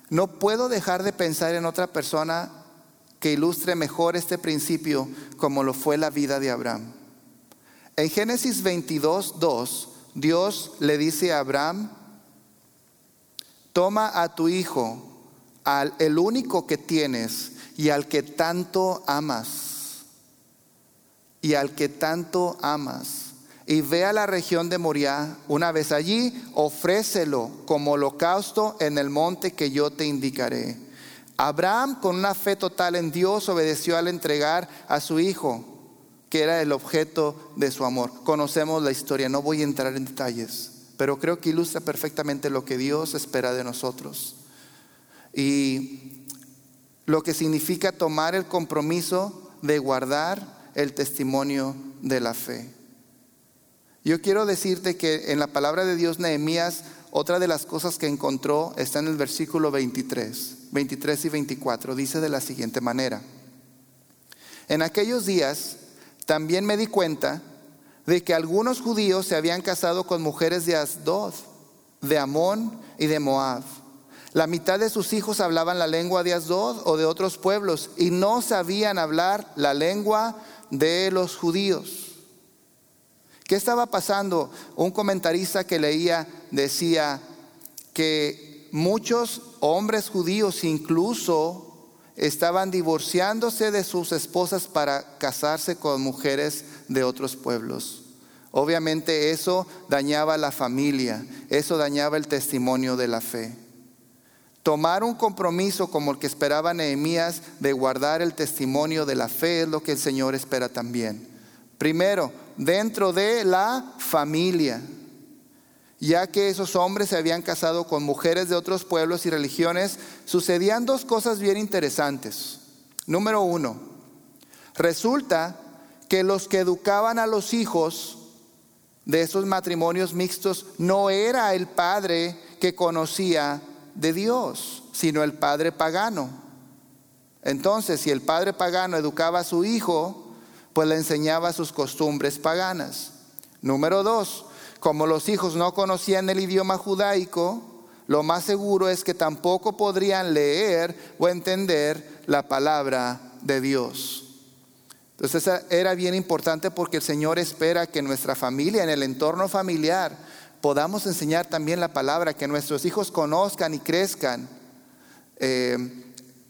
[0.09, 2.62] no puedo dejar de pensar en otra persona
[3.23, 5.07] que ilustre mejor este principio
[5.37, 6.91] como lo fue la vida de Abraham.
[7.95, 11.89] En Génesis 22, 2, Dios le dice a Abraham,
[13.71, 15.01] toma a tu hijo,
[15.63, 20.03] al el único que tienes y al que tanto amas,
[21.41, 26.43] y al que tanto amas y ve a la región de Moriah, una vez allí,
[26.55, 30.77] ofrécelo como holocausto en el monte que yo te indicaré.
[31.37, 35.65] Abraham, con una fe total en Dios, obedeció al entregar a su hijo,
[36.29, 38.11] que era el objeto de su amor.
[38.23, 42.65] Conocemos la historia, no voy a entrar en detalles, pero creo que ilustra perfectamente lo
[42.65, 44.35] que Dios espera de nosotros.
[45.33, 46.25] Y
[47.05, 52.69] lo que significa tomar el compromiso de guardar el testimonio de la fe.
[54.03, 58.07] Yo quiero decirte que en la palabra de Dios, Nehemías, otra de las cosas que
[58.07, 61.95] encontró está en el versículo 23, 23 y 24.
[61.95, 63.21] Dice de la siguiente manera.
[64.67, 65.77] En aquellos días
[66.25, 67.41] también me di cuenta
[68.05, 71.33] de que algunos judíos se habían casado con mujeres de Asdod,
[72.01, 73.63] de Amón y de Moab.
[74.33, 78.09] La mitad de sus hijos hablaban la lengua de Asdod o de otros pueblos y
[78.09, 80.35] no sabían hablar la lengua
[80.71, 82.13] de los judíos.
[83.45, 84.49] ¿Qué estaba pasando?
[84.75, 87.21] Un comentarista que leía decía
[87.93, 97.05] que muchos hombres judíos incluso estaban divorciándose de sus esposas para casarse con mujeres de
[97.05, 98.01] otros pueblos.
[98.51, 103.55] Obviamente eso dañaba la familia, eso dañaba el testimonio de la fe.
[104.63, 109.61] Tomar un compromiso como el que esperaba Nehemías de guardar el testimonio de la fe
[109.61, 111.25] es lo que el Señor espera también.
[111.77, 114.81] Primero, dentro de la familia,
[116.07, 120.85] ya que esos hombres se habían casado con mujeres de otros pueblos y religiones, sucedían
[120.85, 122.59] dos cosas bien interesantes.
[123.05, 123.79] Número uno,
[124.75, 125.55] resulta
[126.09, 128.17] que los que educaban a los hijos
[129.05, 133.61] de esos matrimonios mixtos no era el padre que conocía
[133.95, 136.29] de Dios, sino el padre pagano.
[137.43, 140.33] Entonces, si el padre pagano educaba a su hijo,
[140.73, 143.11] pues le enseñaba sus costumbres paganas.
[143.61, 144.47] Número dos,
[144.83, 147.61] como los hijos no conocían el idioma judaico,
[148.07, 154.25] lo más seguro es que tampoco podrían leer o entender la palabra de Dios.
[155.11, 160.17] Entonces era bien importante porque el Señor espera que nuestra familia, en el entorno familiar,
[160.59, 164.49] podamos enseñar también la palabra, que nuestros hijos conozcan y crezcan
[165.37, 165.77] eh,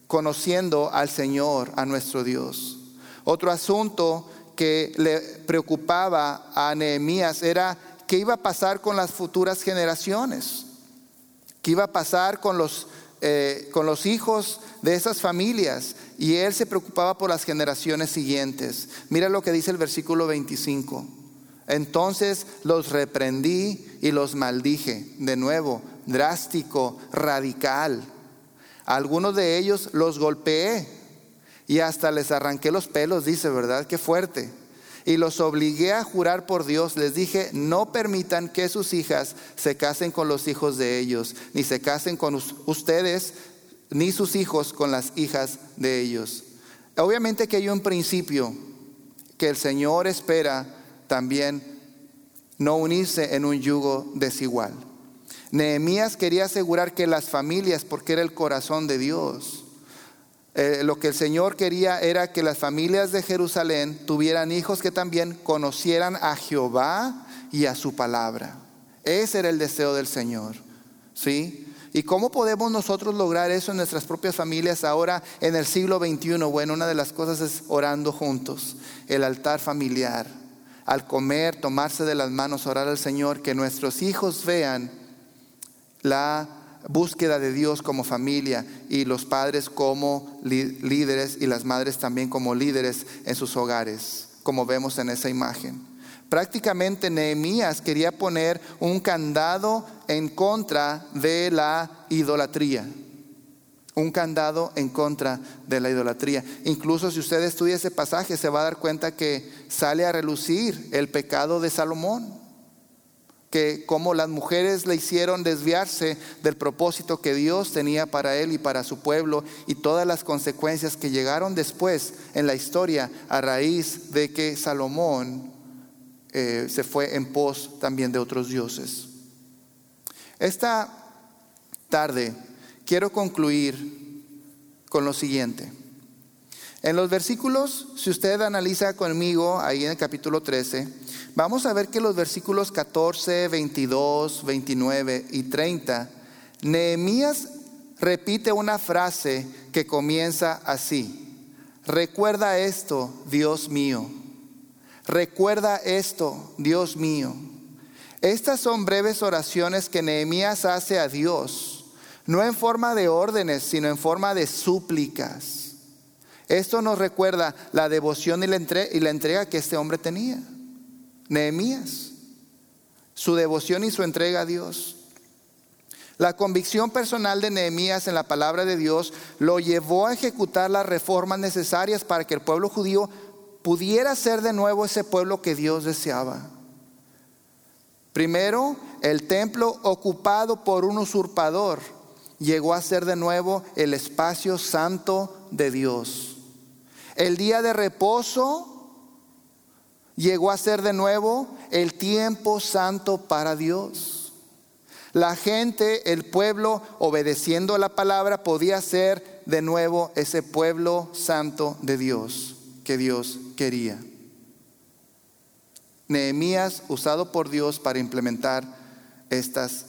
[0.08, 2.80] conociendo al Señor, a nuestro Dios.
[3.26, 7.78] Otro asunto que le preocupaba a Nehemías era
[8.13, 10.67] qué iba a pasar con las futuras generaciones,
[11.63, 12.86] qué iba a pasar con los,
[13.21, 15.95] eh, con los hijos de esas familias.
[16.19, 18.89] Y él se preocupaba por las generaciones siguientes.
[19.10, 21.08] Mira lo que dice el versículo 25.
[21.65, 25.15] Entonces los reprendí y los maldije.
[25.17, 28.04] De nuevo, drástico, radical.
[28.86, 30.88] algunos de ellos los golpeé
[31.65, 33.88] y hasta les arranqué los pelos, dice, ¿verdad?
[33.88, 34.52] Qué fuerte.
[35.06, 36.96] Y los obligué a jurar por Dios.
[36.98, 41.63] Les dije, no permitan que sus hijas se casen con los hijos de ellos, ni
[41.63, 43.34] se casen con ustedes,
[43.89, 46.44] ni sus hijos con las hijas de ellos.
[46.98, 48.54] Obviamente que hay un principio
[49.38, 50.66] que el Señor espera
[51.08, 51.62] también
[52.58, 54.74] no unirse en un yugo desigual.
[55.52, 59.62] Nehemías quería asegurar que las familias, porque era el corazón de Dios,
[60.56, 64.92] eh, lo que el Señor quería era que las familias de Jerusalén tuvieran hijos que
[64.92, 68.56] también conocieran a Jehová y a su palabra.
[69.04, 70.56] Ese era el deseo del Señor.
[71.13, 71.68] ¿Sí?
[71.94, 76.38] ¿Y cómo podemos nosotros lograr eso en nuestras propias familias ahora en el siglo XXI?
[76.44, 80.26] Bueno, una de las cosas es orando juntos, el altar familiar
[80.86, 84.92] al comer, tomarse de las manos, orar al Señor, que nuestros hijos vean
[86.02, 86.48] la
[86.88, 92.56] búsqueda de Dios como familia y los padres como líderes y las madres también como
[92.56, 95.82] líderes en sus hogares, como vemos en esa imagen.
[96.30, 102.88] Prácticamente Nehemías quería poner un candado en contra de la idolatría
[103.96, 106.43] un candado en contra de la idolatría.
[106.65, 110.89] Incluso si usted estudia ese pasaje, se va a dar cuenta que sale a relucir
[110.91, 112.42] el pecado de Salomón,
[113.54, 118.58] que como las mujeres le hicieron desviarse del propósito que Dios tenía para él y
[118.58, 124.12] para su pueblo y todas las consecuencias que llegaron después en la historia a raíz
[124.12, 125.52] de que Salomón
[126.32, 129.06] eh, se fue en pos también de otros dioses.
[130.39, 130.92] Esta
[131.89, 132.34] tarde
[132.88, 134.24] quiero concluir
[134.89, 135.72] con lo siguiente.
[136.82, 141.03] En los versículos, si usted analiza conmigo ahí en el capítulo 13,
[141.36, 146.10] vamos a ver que los versículos 14, 22, 29 y 30,
[146.62, 147.50] Nehemías
[148.00, 151.19] repite una frase que comienza así.
[151.86, 154.10] Recuerda esto, Dios mío.
[155.06, 157.36] Recuerda esto, Dios mío.
[158.22, 161.84] Estas son breves oraciones que Nehemías hace a Dios
[162.26, 165.74] no en forma de órdenes, sino en forma de súplicas.
[166.48, 168.56] Esto nos recuerda la devoción y la,
[169.10, 170.39] entrega, que este hombre tenía.
[171.29, 172.12] Nehemías,
[173.13, 174.97] su devoción y su entrega a Dios.
[176.17, 180.86] La convicción personal de Nehemías en la palabra de Dios lo llevó a ejecutar las
[180.86, 183.09] reformas necesarias para que el pueblo judío
[183.63, 186.49] pudiera ser de nuevo ese pueblo que Dios deseaba.
[188.13, 191.79] Primero, el templo ocupado por un usurpador
[192.38, 196.38] llegó a ser de nuevo el espacio santo de Dios.
[197.15, 198.72] El día de reposo
[200.15, 204.34] llegó a ser de nuevo el tiempo santo para Dios.
[205.13, 211.97] La gente, el pueblo, obedeciendo la palabra, podía ser de nuevo ese pueblo santo de
[211.97, 213.99] Dios que Dios quería.
[216.08, 218.63] Nehemías usado por Dios para implementar
[219.30, 219.86] estas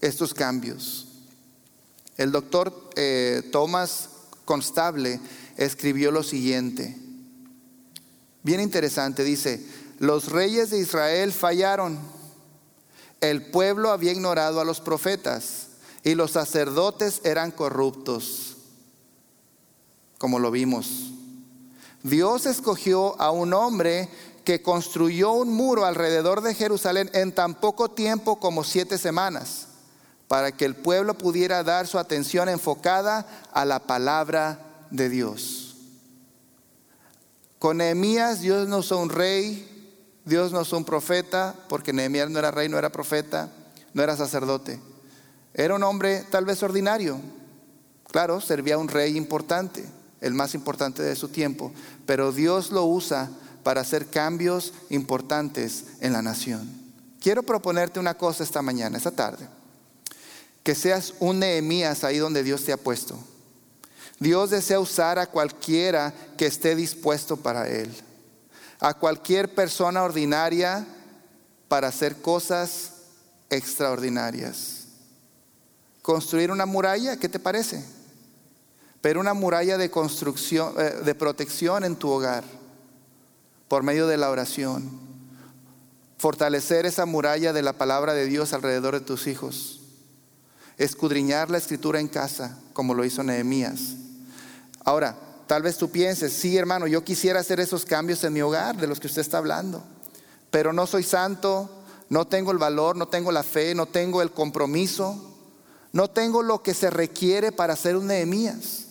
[0.00, 1.06] estos cambios.
[2.16, 4.10] El doctor eh, Thomas
[4.44, 5.20] Constable
[5.56, 6.96] escribió lo siguiente,
[8.42, 9.64] bien interesante, dice,
[9.98, 11.98] los reyes de Israel fallaron,
[13.20, 15.68] el pueblo había ignorado a los profetas
[16.02, 18.56] y los sacerdotes eran corruptos,
[20.18, 21.12] como lo vimos.
[22.02, 24.08] Dios escogió a un hombre
[24.44, 29.66] que construyó un muro alrededor de Jerusalén en tan poco tiempo como siete semanas
[30.30, 35.69] para que el pueblo pudiera dar su atención enfocada a la palabra de Dios.
[37.60, 42.40] Con Nehemías Dios no usó un rey, Dios no usó un profeta, porque Nehemías no
[42.40, 43.52] era rey, no era profeta,
[43.94, 44.80] no era sacerdote.
[45.54, 47.20] Era un hombre tal vez ordinario.
[48.10, 49.84] Claro, servía a un rey importante,
[50.20, 51.72] el más importante de su tiempo,
[52.04, 53.30] pero Dios lo usa
[53.62, 56.68] para hacer cambios importantes en la nación.
[57.20, 59.60] Quiero proponerte una cosa esta mañana, esta tarde
[60.62, 63.18] que seas un Nehemías ahí donde Dios te ha puesto.
[64.20, 67.90] Dios desea usar a cualquiera que esté dispuesto para Él.
[68.78, 70.86] A cualquier persona ordinaria
[71.68, 72.92] para hacer cosas
[73.48, 74.84] extraordinarias.
[76.02, 77.84] Construir una muralla, ¿qué te parece?
[79.00, 82.44] Pero una muralla de construcción, eh, de protección en tu hogar,
[83.68, 84.88] por medio de la oración.
[86.18, 89.80] Fortalecer esa muralla de la palabra de Dios alrededor de tus hijos
[90.80, 93.96] escudriñar la escritura en casa, como lo hizo Nehemías.
[94.84, 95.16] Ahora,
[95.46, 98.86] tal vez tú pienses, sí hermano, yo quisiera hacer esos cambios en mi hogar de
[98.86, 99.82] los que usted está hablando,
[100.50, 101.68] pero no soy santo,
[102.08, 105.36] no tengo el valor, no tengo la fe, no tengo el compromiso,
[105.92, 108.86] no tengo lo que se requiere para ser un Nehemías.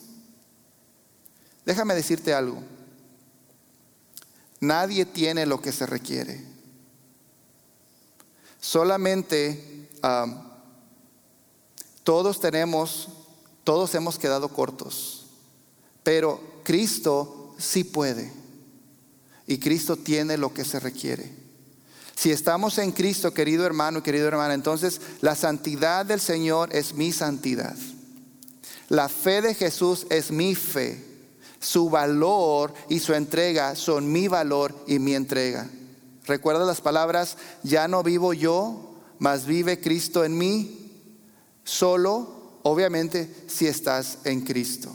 [1.64, 2.62] Déjame decirte algo.
[4.60, 6.44] Nadie tiene lo que se requiere.
[8.60, 9.88] Solamente
[12.04, 13.08] todos tenemos,
[13.64, 15.19] todos hemos quedado cortos,
[16.02, 18.32] pero Cristo sí puede.
[19.46, 21.40] Y Cristo tiene lo que se requiere.
[22.14, 26.94] Si estamos en Cristo, querido hermano y querido hermana, entonces la santidad del Señor es
[26.94, 27.74] mi santidad.
[28.88, 31.02] La fe de Jesús es mi fe.
[31.60, 35.68] Su valor y su entrega son mi valor y mi entrega.
[36.26, 40.92] Recuerda las palabras, ya no vivo yo, mas vive Cristo en mí.
[41.64, 44.92] Solo, obviamente, si estás en Cristo.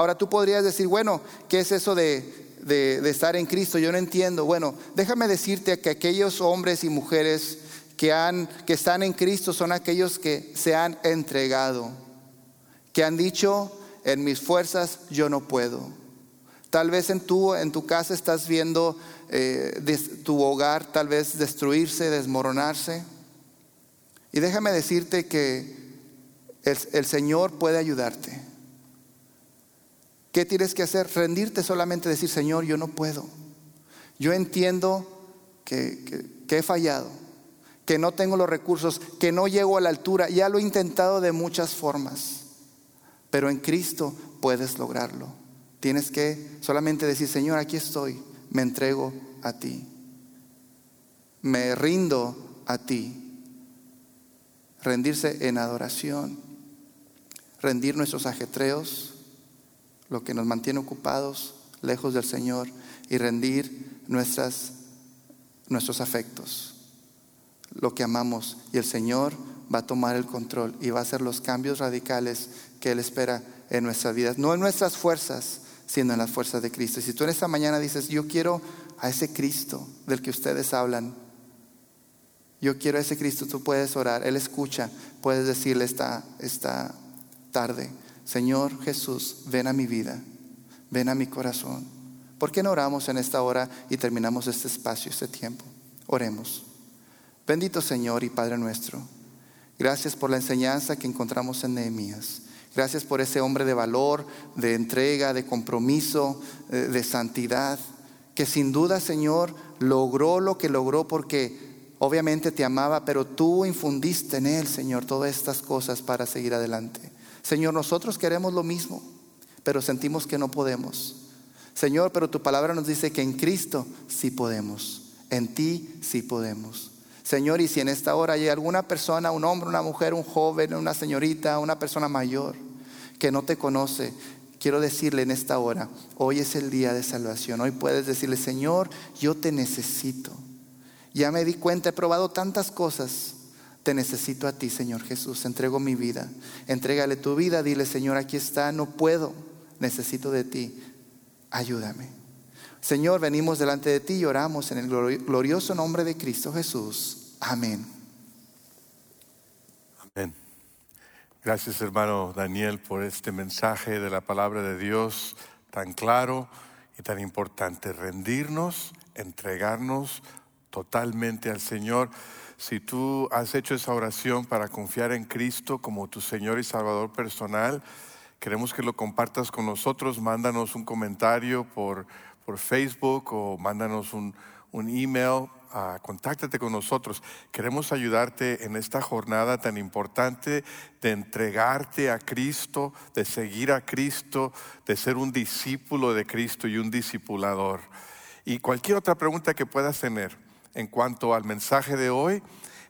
[0.00, 3.98] Ahora tú podrías decir, bueno, ¿qué es eso de de, estar en Cristo, yo no
[3.98, 4.44] entiendo.
[4.44, 7.58] Bueno, déjame decirte que aquellos hombres y mujeres
[7.96, 11.90] que, han, que están en Cristo son aquellos que se han entregado,
[12.92, 13.72] que han dicho,
[14.04, 15.88] en mis fuerzas yo no puedo.
[16.70, 18.96] Tal vez en tu, en tu casa estás viendo
[19.28, 23.02] eh, tu hogar tal vez destruirse, desmoronarse.
[24.32, 25.80] Y déjame decirte que
[26.62, 28.49] el Señor puede ayudarte.
[30.32, 31.08] ¿Qué tienes que hacer?
[31.12, 33.26] Rendirte solamente, decir, Señor, yo no puedo.
[34.18, 35.06] Yo entiendo
[35.64, 37.08] que, he fallado,
[37.84, 40.28] que no tengo los recursos, que no llego a la altura.
[40.28, 42.42] Ya lo he intentado de muchas formas,
[43.30, 45.28] pero en Cristo puedes lograrlo.
[45.80, 48.20] Tienes que solamente decir, Señor, aquí estoy,
[48.50, 49.12] me entrego
[49.42, 49.86] a ti,
[51.42, 53.16] me rindo a ti.
[54.82, 56.38] Rendirse en adoración,
[57.60, 59.19] rendir nuestros ajetreos
[60.10, 62.68] lo que nos mantiene ocupados, lejos del Señor,
[63.08, 64.72] y rendir nuestras,
[65.68, 66.74] nuestros afectos,
[67.72, 68.58] lo que amamos.
[68.72, 69.32] Y el Señor
[69.72, 72.50] va a tomar el control y va a hacer los cambios radicales
[72.80, 74.36] que Él espera en nuestras vidas.
[74.36, 77.00] No en nuestras fuerzas, sino en las fuerzas de Cristo.
[77.00, 78.60] Y si tú en esta mañana dices, yo quiero
[78.98, 81.14] a ese Cristo del que ustedes hablan,
[82.60, 84.90] yo quiero a ese Cristo, tú puedes orar, Él escucha,
[85.22, 86.94] puedes decirle esta, esta
[87.52, 87.90] tarde,
[88.24, 90.20] Señor Jesús, ven a mi vida,
[90.90, 91.84] ven a mi corazón.
[92.38, 95.64] ¿Por qué no oramos en esta hora y terminamos este espacio, este tiempo?
[96.06, 96.64] Oremos.
[97.46, 99.00] Bendito Señor y Padre nuestro,
[99.78, 102.42] gracias por la enseñanza que encontramos en Nehemías.
[102.74, 106.40] Gracias por ese hombre de valor, de entrega, de compromiso,
[106.70, 107.78] eh, de santidad,
[108.34, 114.36] que sin duda, Señor, logró lo que logró porque obviamente te amaba, pero tú infundiste
[114.36, 117.00] en él, Señor, todas estas cosas para seguir adelante.
[117.42, 119.02] Señor, nosotros queremos lo mismo,
[119.62, 121.16] pero sentimos que no podemos.
[121.74, 126.90] Señor, pero tu palabra nos dice que en Cristo sí podemos, en ti sí podemos.
[127.22, 130.74] Señor, y si en esta hora hay alguna persona, un hombre, una mujer, un joven,
[130.74, 132.56] una señorita, una persona mayor
[133.18, 134.12] que no te conoce,
[134.58, 137.60] quiero decirle en esta hora, hoy es el día de salvación.
[137.60, 140.32] Hoy puedes decirle, Señor, yo te necesito.
[141.14, 143.34] Ya me di cuenta, he probado tantas cosas,
[143.82, 145.44] te necesito a ti, Señor Jesús.
[145.44, 146.28] Entrego mi vida.
[146.66, 147.62] Entrégale tu vida.
[147.62, 148.72] Dile, Señor, aquí está.
[148.72, 149.32] No puedo.
[149.78, 150.82] Necesito de ti.
[151.50, 152.08] Ayúdame.
[152.80, 157.34] Señor, venimos delante de ti y oramos en el glorioso nombre de Cristo Jesús.
[157.40, 157.86] Amén.
[160.14, 160.34] Amén.
[161.44, 165.36] Gracias, hermano Daniel, por este mensaje de la palabra de Dios
[165.70, 166.48] tan claro
[166.98, 167.92] y tan importante.
[167.92, 170.22] Rendirnos, entregarnos
[170.70, 172.10] totalmente al Señor.
[172.60, 177.10] Si tú has hecho esa oración para confiar en Cristo como tu Señor y Salvador
[177.10, 177.82] personal,
[178.38, 180.20] queremos que lo compartas con nosotros.
[180.20, 182.06] Mándanos un comentario por,
[182.44, 184.34] por Facebook o mándanos un,
[184.72, 185.48] un email.
[186.02, 187.22] contáctate con nosotros.
[187.50, 190.62] Queremos ayudarte en esta jornada tan importante
[191.00, 194.52] de entregarte a Cristo, de seguir a Cristo,
[194.84, 197.80] de ser un discípulo de Cristo y un discipulador.
[198.44, 202.42] Y cualquier otra pregunta que puedas tener en cuanto al mensaje de hoy,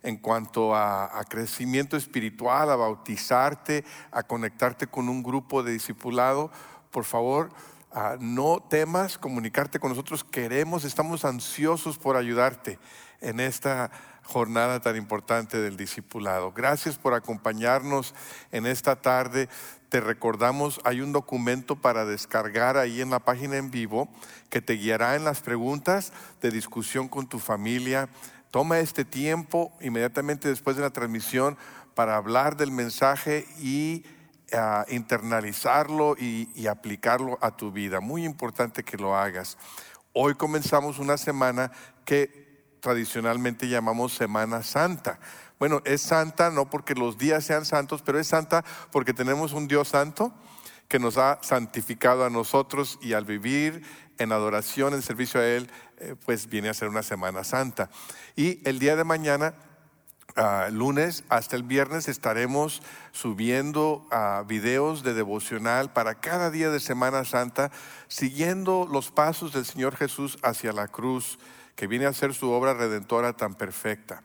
[0.02, 6.50] en cuanto a, crecimiento espiritual, a bautizarte, a conectarte con un grupo de discipulado,
[6.90, 7.50] por favor,
[7.92, 10.24] ah, no temas comunicarte con nosotros.
[10.24, 12.78] Queremos, estamos ansiosos por ayudarte
[13.20, 13.90] en esta
[14.22, 16.52] jornada tan importante del discipulado.
[16.52, 18.14] Gracias por acompañarnos
[18.52, 19.48] en esta tarde.
[19.90, 24.08] Te recordamos, hay un documento para descargar ahí en la página en vivo
[24.48, 28.08] que te guiará en las preguntas de discusión con tu familia.
[28.52, 31.58] Toma este tiempo inmediatamente después de la transmisión
[31.96, 34.04] para hablar del mensaje y
[34.52, 37.98] ah, internalizarlo y aplicarlo a tu vida.
[37.98, 39.58] Muy importante que lo hagas.
[40.12, 41.72] Hoy comenzamos una semana
[42.04, 42.39] que
[42.80, 45.18] tradicionalmente llamamos Semana Santa.
[45.58, 49.68] Bueno, es santa no porque los días sean santos, pero es santa porque tenemos un
[49.68, 50.32] Dios santo
[50.88, 53.82] que nos ha santificado a nosotros y al vivir
[54.18, 57.90] en adoración, en servicio a Él, eh, pues viene a ser una Semana Santa.
[58.36, 59.54] Y el día de mañana
[60.36, 64.06] Ah, lunes hasta el viernes estaremos subiendo
[64.46, 67.72] videos de devocional para cada día de Semana Santa,
[68.06, 71.38] siguiendo los pasos del Señor Jesús hacia la cruz,
[71.76, 74.22] que viene a ser su obra redentora tan perfecta.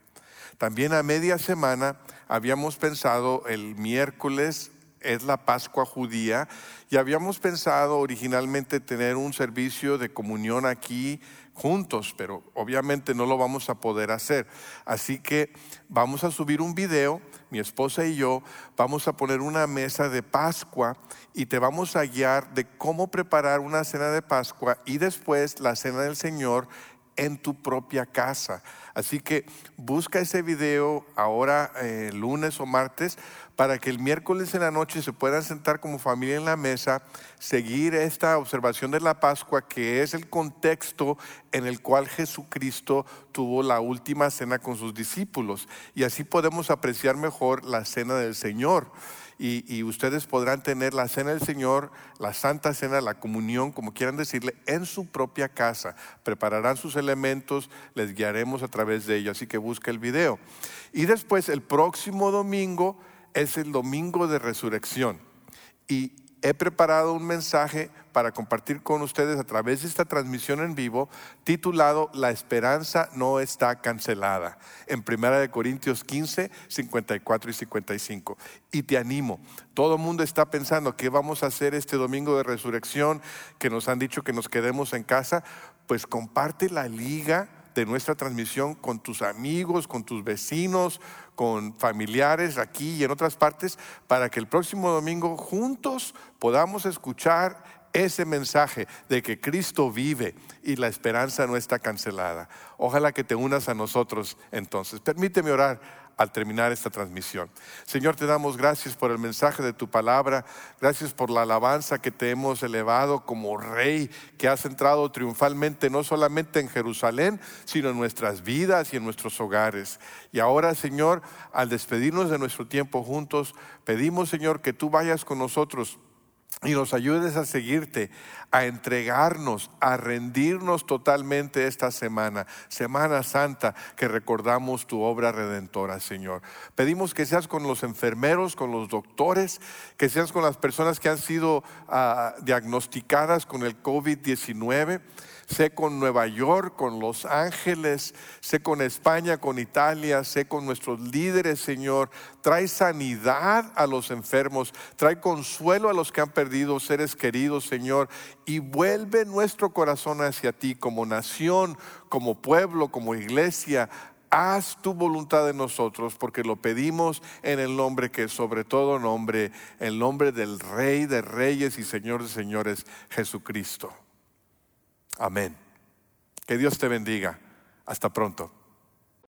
[0.58, 4.72] También a media semana habíamos pensado el miércoles
[5.06, 6.48] es la Pascua judía
[6.89, 11.22] y habíamos pensado originalmente tener un servicio de comunión aquí
[11.54, 14.48] juntos, pero obviamente no lo vamos a poder hacer.
[14.84, 15.54] Así que
[15.88, 18.43] vamos a subir un video, mi esposa y yo,
[18.76, 20.98] vamos a poner una mesa de Pascua
[21.34, 25.76] y te vamos a guiar de cómo preparar una cena de Pascua y después la
[25.76, 26.68] cena del Señor
[27.16, 28.63] en tu propia casa.
[28.93, 29.45] Así que
[29.78, 33.18] busca ese video ahora eh, lunes o martes
[33.55, 37.01] para que el miércoles en la noche se puedan sentar como familia en la mesa,
[37.39, 41.18] seguir esta observación de la Pascua, que es el contexto
[41.51, 45.68] en el cual Jesucristo tuvo la última cena con sus discípulos.
[45.93, 48.91] Y así podemos apreciar mejor la cena del Señor.
[49.38, 54.16] Y, ustedes podrán tener la cena del Señor, la Santa Cena, la comunión, como quieran
[54.16, 55.96] decirle, en su propia casa.
[56.24, 60.40] Prepararán sus elementos, les guiaremos a través de ello, así que busca el video.
[60.94, 62.98] Y después, el próximo domingo,
[63.34, 65.20] es el domingo de resurrección
[65.88, 66.14] y
[66.46, 71.10] he preparado un mensaje para compartir con ustedes a través de esta transmisión en vivo
[71.43, 78.38] titulado La esperanza no está cancelada en 1 Corintios 15, 54 y 55.
[78.72, 79.39] Y te animo,
[79.74, 83.24] todo el mundo está pensando qué vamos a hacer este domingo de resurrección,
[83.58, 85.43] que nos han dicho que nos quedemos en casa,
[85.88, 91.02] pues comparte la liga de nuestra transmisión con tus amigos, con tus vecinos,
[91.36, 93.78] con familiares aquí y en otras partes,
[94.08, 97.64] para que el próximo domingo juntos podamos escuchar
[97.96, 102.50] ese mensaje de que Cristo vive y la esperanza no está cancelada.
[102.78, 105.00] Ojalá que te unas a nosotros entonces.
[105.00, 105.80] Permíteme orar
[106.18, 107.49] al terminar esta transmisión.
[107.86, 110.45] Señor, te damos gracias por el mensaje de tu palabra,
[110.80, 116.03] gracias por la alabanza que te hemos elevado como rey, que has entrado triunfalmente no
[116.03, 119.99] solamente en Jerusalén, sino en nuestras vidas y en nuestros hogares.
[120.32, 123.53] Y ahora, Señor, al despedirnos de nuestro tiempo juntos,
[123.84, 125.99] pedimos, Señor, que tú vayas con nosotros
[126.64, 128.10] y nos ayudes a seguirte,
[128.51, 136.41] a entregarnos, a rendirnos totalmente esta semana, Semana Santa, que recordamos tu obra redentora, Señor.
[136.76, 139.60] Pedimos que seas con los enfermeros, con los doctores,
[139.97, 145.01] que seas con las personas que han sido ah, diagnosticadas con el COVID-19
[145.46, 151.00] sé con Nueva York, con Los Ángeles, sé con España, con Italia, sé con nuestros
[151.00, 152.10] líderes, Señor.
[152.41, 158.10] Trae sanidad a los enfermos, trae consuelo a los que han perdido seres queridos, Señor,
[158.46, 161.78] y vuelve nuestro corazón hacia ti como nación,
[162.10, 163.89] como pueblo, como iglesia.
[164.30, 169.52] Haz tu voluntad en nosotros, porque lo pedimos en el nombre que sobre todo nombre,
[169.80, 173.93] el nombre del Rey de Reyes y Señor de Señores, Jesucristo.
[175.18, 175.55] Amén.
[176.45, 177.39] Que Dios te bendiga.
[177.86, 178.51] Hasta pronto.